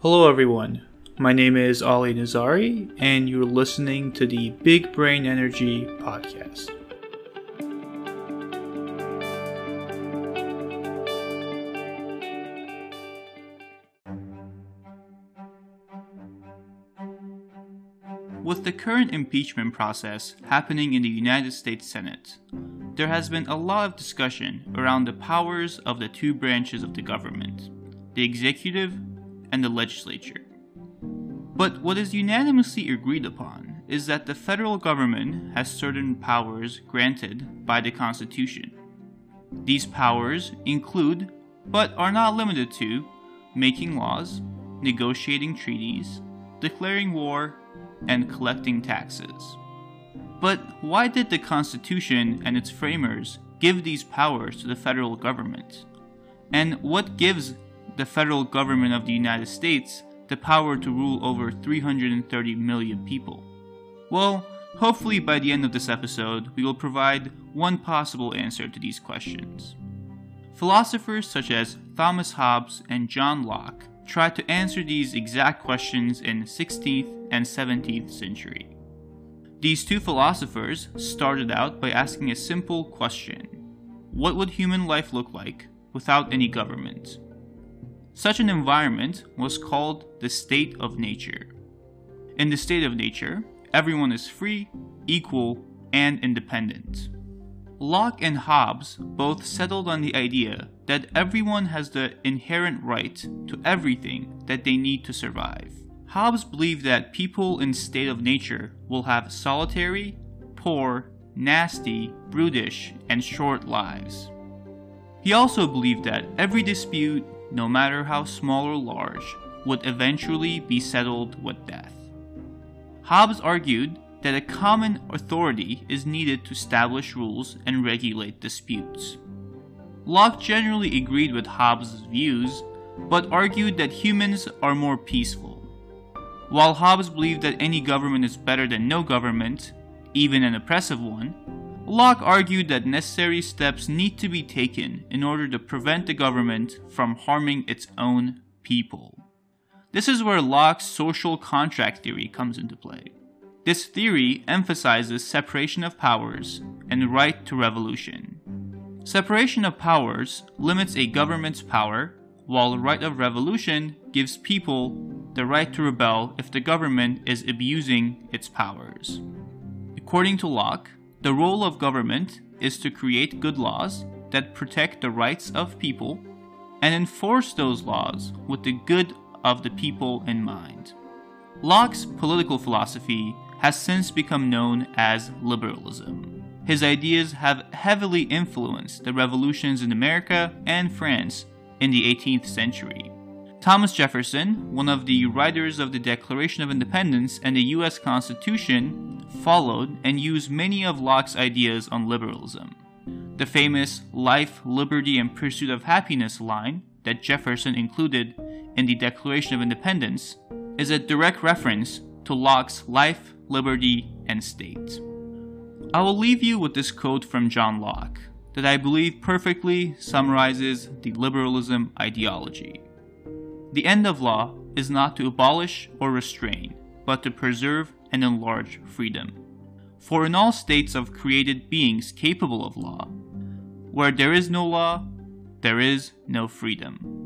Hello, 0.00 0.30
everyone. 0.30 0.86
My 1.18 1.32
name 1.32 1.56
is 1.56 1.82
Ali 1.82 2.14
Nazari, 2.14 2.94
and 2.98 3.28
you're 3.28 3.44
listening 3.44 4.12
to 4.12 4.28
the 4.28 4.50
Big 4.50 4.92
Brain 4.92 5.26
Energy 5.26 5.86
podcast. 5.98 6.70
With 18.44 18.62
the 18.62 18.70
current 18.70 19.12
impeachment 19.12 19.74
process 19.74 20.36
happening 20.44 20.94
in 20.94 21.02
the 21.02 21.08
United 21.08 21.52
States 21.52 21.90
Senate, 21.90 22.38
there 22.94 23.08
has 23.08 23.28
been 23.28 23.48
a 23.48 23.56
lot 23.56 23.86
of 23.86 23.96
discussion 23.96 24.72
around 24.78 25.06
the 25.06 25.12
powers 25.12 25.80
of 25.80 25.98
the 25.98 26.06
two 26.08 26.34
branches 26.34 26.84
of 26.84 26.94
the 26.94 27.02
government 27.02 27.70
the 28.14 28.24
executive 28.24 28.94
and 29.52 29.62
the 29.62 29.68
legislature. 29.68 30.44
But 31.02 31.82
what 31.82 31.98
is 31.98 32.14
unanimously 32.14 32.90
agreed 32.90 33.26
upon 33.26 33.82
is 33.88 34.06
that 34.06 34.26
the 34.26 34.34
federal 34.34 34.76
government 34.78 35.56
has 35.56 35.70
certain 35.70 36.14
powers 36.14 36.80
granted 36.86 37.66
by 37.66 37.80
the 37.80 37.90
Constitution. 37.90 38.70
These 39.64 39.86
powers 39.86 40.52
include, 40.66 41.32
but 41.66 41.92
are 41.96 42.12
not 42.12 42.36
limited 42.36 42.70
to, 42.72 43.06
making 43.54 43.96
laws, 43.96 44.42
negotiating 44.82 45.56
treaties, 45.56 46.20
declaring 46.60 47.12
war, 47.12 47.56
and 48.06 48.30
collecting 48.30 48.80
taxes. 48.80 49.56
But 50.40 50.60
why 50.82 51.08
did 51.08 51.30
the 51.30 51.38
Constitution 51.38 52.42
and 52.44 52.56
its 52.56 52.70
framers 52.70 53.38
give 53.58 53.82
these 53.82 54.04
powers 54.04 54.60
to 54.60 54.68
the 54.68 54.76
federal 54.76 55.16
government? 55.16 55.84
And 56.52 56.80
what 56.82 57.16
gives 57.16 57.54
the 57.98 58.06
federal 58.06 58.44
government 58.44 58.94
of 58.94 59.04
the 59.04 59.12
United 59.12 59.48
States 59.48 60.04
the 60.28 60.36
power 60.36 60.76
to 60.76 60.90
rule 60.90 61.24
over 61.24 61.50
330 61.50 62.54
million 62.54 63.04
people? 63.04 63.42
Well, 64.10 64.46
hopefully 64.76 65.18
by 65.18 65.38
the 65.38 65.50
end 65.52 65.64
of 65.64 65.72
this 65.72 65.88
episode, 65.88 66.50
we 66.54 66.64
will 66.64 66.74
provide 66.74 67.32
one 67.52 67.78
possible 67.78 68.34
answer 68.34 68.68
to 68.68 68.78
these 68.78 69.00
questions. 69.00 69.74
Philosophers 70.54 71.26
such 71.26 71.50
as 71.50 71.76
Thomas 71.96 72.32
Hobbes 72.32 72.82
and 72.88 73.08
John 73.08 73.42
Locke 73.42 73.84
tried 74.06 74.36
to 74.36 74.50
answer 74.50 74.82
these 74.82 75.14
exact 75.14 75.62
questions 75.62 76.20
in 76.20 76.40
the 76.40 76.46
16th 76.46 77.28
and 77.30 77.44
17th 77.44 78.10
century. 78.10 78.68
These 79.60 79.84
two 79.84 79.98
philosophers 79.98 80.88
started 80.96 81.50
out 81.50 81.80
by 81.80 81.90
asking 81.90 82.30
a 82.30 82.36
simple 82.36 82.84
question 82.84 83.46
What 84.12 84.36
would 84.36 84.50
human 84.50 84.86
life 84.86 85.12
look 85.12 85.32
like 85.34 85.66
without 85.92 86.32
any 86.32 86.46
government? 86.48 87.18
Such 88.18 88.40
an 88.40 88.48
environment 88.48 89.22
was 89.36 89.58
called 89.58 90.06
the 90.18 90.28
state 90.28 90.74
of 90.80 90.98
nature. 90.98 91.46
In 92.36 92.50
the 92.50 92.56
state 92.56 92.82
of 92.82 92.96
nature, 92.96 93.44
everyone 93.72 94.10
is 94.10 94.26
free, 94.26 94.68
equal, 95.06 95.64
and 95.92 96.18
independent. 96.24 97.10
Locke 97.78 98.20
and 98.20 98.36
Hobbes 98.36 98.96
both 98.98 99.46
settled 99.46 99.86
on 99.86 100.00
the 100.00 100.16
idea 100.16 100.68
that 100.86 101.06
everyone 101.14 101.66
has 101.66 101.90
the 101.90 102.14
inherent 102.24 102.82
right 102.82 103.14
to 103.46 103.60
everything 103.64 104.42
that 104.46 104.64
they 104.64 104.76
need 104.76 105.04
to 105.04 105.12
survive. 105.12 105.70
Hobbes 106.06 106.42
believed 106.42 106.84
that 106.86 107.12
people 107.12 107.60
in 107.60 107.72
state 107.72 108.08
of 108.08 108.20
nature 108.20 108.72
will 108.88 109.04
have 109.04 109.30
solitary, 109.30 110.18
poor, 110.56 111.12
nasty, 111.36 112.12
brutish, 112.30 112.94
and 113.08 113.22
short 113.22 113.68
lives. 113.68 114.28
He 115.20 115.32
also 115.32 115.68
believed 115.68 116.02
that 116.02 116.24
every 116.36 116.64
dispute 116.64 117.24
no 117.50 117.68
matter 117.68 118.04
how 118.04 118.24
small 118.24 118.64
or 118.64 118.76
large, 118.76 119.36
would 119.64 119.84
eventually 119.86 120.60
be 120.60 120.80
settled 120.80 121.42
with 121.42 121.66
death. 121.66 121.92
Hobbes 123.02 123.40
argued 123.40 123.98
that 124.22 124.34
a 124.34 124.40
common 124.40 125.00
authority 125.10 125.84
is 125.88 126.06
needed 126.06 126.44
to 126.44 126.52
establish 126.52 127.16
rules 127.16 127.56
and 127.66 127.84
regulate 127.84 128.40
disputes. 128.40 129.16
Locke 130.04 130.40
generally 130.40 130.96
agreed 130.96 131.32
with 131.32 131.46
Hobbes' 131.46 132.00
views, 132.10 132.62
but 132.98 133.30
argued 133.30 133.76
that 133.76 133.92
humans 133.92 134.48
are 134.62 134.74
more 134.74 134.96
peaceful. 134.96 135.62
While 136.48 136.74
Hobbes 136.74 137.10
believed 137.10 137.42
that 137.42 137.56
any 137.60 137.80
government 137.80 138.24
is 138.24 138.36
better 138.36 138.66
than 138.66 138.88
no 138.88 139.02
government, 139.02 139.72
even 140.14 140.42
an 140.42 140.54
oppressive 140.54 141.00
one, 141.00 141.34
Locke 141.88 142.20
argued 142.20 142.68
that 142.68 142.86
necessary 142.86 143.40
steps 143.40 143.88
need 143.88 144.18
to 144.18 144.28
be 144.28 144.42
taken 144.42 145.04
in 145.10 145.24
order 145.24 145.48
to 145.48 145.58
prevent 145.58 146.06
the 146.06 146.14
government 146.14 146.78
from 146.88 147.16
harming 147.16 147.64
its 147.66 147.86
own 147.96 148.42
people. 148.62 149.30
This 149.92 150.06
is 150.06 150.22
where 150.22 150.42
Locke's 150.42 150.84
social 150.84 151.38
contract 151.38 152.02
theory 152.04 152.28
comes 152.28 152.58
into 152.58 152.76
play. 152.76 153.12
This 153.64 153.86
theory 153.86 154.44
emphasizes 154.46 155.26
separation 155.26 155.82
of 155.82 155.98
powers 155.98 156.60
and 156.90 157.12
right 157.12 157.44
to 157.46 157.56
revolution. 157.56 158.40
Separation 159.04 159.64
of 159.64 159.78
powers 159.78 160.42
limits 160.58 160.94
a 160.94 161.06
government's 161.06 161.62
power, 161.62 162.14
while 162.44 162.78
right 162.78 163.02
of 163.02 163.18
revolution 163.18 163.96
gives 164.12 164.36
people 164.36 165.30
the 165.34 165.46
right 165.46 165.72
to 165.72 165.82
rebel 165.82 166.34
if 166.38 166.50
the 166.50 166.60
government 166.60 167.20
is 167.26 167.44
abusing 167.48 168.28
its 168.32 168.48
powers. 168.48 169.20
According 169.96 170.36
to 170.38 170.48
Locke, 170.48 170.90
the 171.20 171.34
role 171.34 171.64
of 171.64 171.78
government 171.78 172.40
is 172.60 172.78
to 172.78 172.90
create 172.90 173.40
good 173.40 173.58
laws 173.58 174.04
that 174.30 174.54
protect 174.54 175.00
the 175.00 175.10
rights 175.10 175.50
of 175.54 175.78
people 175.78 176.20
and 176.82 176.94
enforce 176.94 177.52
those 177.52 177.82
laws 177.82 178.32
with 178.46 178.62
the 178.62 178.78
good 178.86 179.14
of 179.44 179.62
the 179.62 179.70
people 179.70 180.22
in 180.26 180.42
mind. 180.42 180.92
Locke's 181.62 182.04
political 182.04 182.58
philosophy 182.58 183.34
has 183.58 183.80
since 183.80 184.10
become 184.10 184.48
known 184.48 184.86
as 184.96 185.32
liberalism. 185.42 186.44
His 186.64 186.82
ideas 186.82 187.32
have 187.32 187.66
heavily 187.72 188.22
influenced 188.22 189.02
the 189.02 189.12
revolutions 189.12 189.82
in 189.82 189.90
America 189.90 190.54
and 190.66 190.92
France 190.92 191.46
in 191.80 191.90
the 191.90 192.14
18th 192.14 192.46
century. 192.46 193.10
Thomas 193.60 193.92
Jefferson, 193.92 194.72
one 194.72 194.88
of 194.88 195.06
the 195.06 195.26
writers 195.26 195.80
of 195.80 195.90
the 195.90 195.98
Declaration 195.98 196.62
of 196.62 196.70
Independence 196.70 197.40
and 197.42 197.56
the 197.56 197.62
US 197.62 197.98
Constitution, 197.98 199.07
followed 199.42 199.96
and 200.04 200.20
used 200.20 200.50
many 200.50 200.84
of 200.84 201.00
Locke's 201.00 201.36
ideas 201.36 201.88
on 201.88 202.08
liberalism. 202.08 202.74
The 203.36 203.46
famous 203.46 204.02
life, 204.12 204.60
liberty, 204.64 205.18
and 205.18 205.34
pursuit 205.34 205.70
of 205.70 205.84
happiness 205.84 206.40
line 206.40 206.82
that 207.04 207.22
Jefferson 207.22 207.74
included 207.74 208.34
in 208.76 208.86
the 208.86 208.94
Declaration 208.94 209.54
of 209.54 209.62
Independence 209.62 210.36
is 210.78 210.90
a 210.90 210.98
direct 210.98 211.42
reference 211.42 212.00
to 212.24 212.34
Locke's 212.34 212.86
life, 212.88 213.34
liberty, 213.48 214.12
and 214.26 214.42
state. 214.42 215.00
I 215.94 216.02
will 216.02 216.18
leave 216.18 216.42
you 216.42 216.58
with 216.58 216.74
this 216.74 216.90
quote 216.90 217.24
from 217.24 217.48
John 217.48 217.80
Locke 217.80 218.20
that 218.54 218.66
I 218.66 218.76
believe 218.76 219.20
perfectly 219.22 219.94
summarizes 219.98 220.88
the 221.02 221.12
liberalism 221.12 221.92
ideology. 222.00 222.82
The 223.72 223.86
end 223.86 224.06
of 224.06 224.20
law 224.20 224.54
is 224.76 224.90
not 224.90 225.16
to 225.16 225.26
abolish 225.26 225.88
or 226.00 226.10
restrain, 226.10 226.74
but 227.06 227.22
to 227.22 227.30
preserve 227.30 227.92
and 228.12 228.24
enlarge 228.24 228.80
freedom. 228.84 229.32
For 229.98 230.24
in 230.24 230.34
all 230.34 230.52
states 230.52 230.94
of 230.94 231.12
created 231.12 231.68
beings 231.68 232.12
capable 232.12 232.64
of 232.64 232.76
law, 232.76 233.08
where 233.90 234.12
there 234.12 234.32
is 234.32 234.48
no 234.48 234.66
law, 234.66 235.06
there 235.60 235.80
is 235.80 236.12
no 236.26 236.46
freedom. 236.46 237.17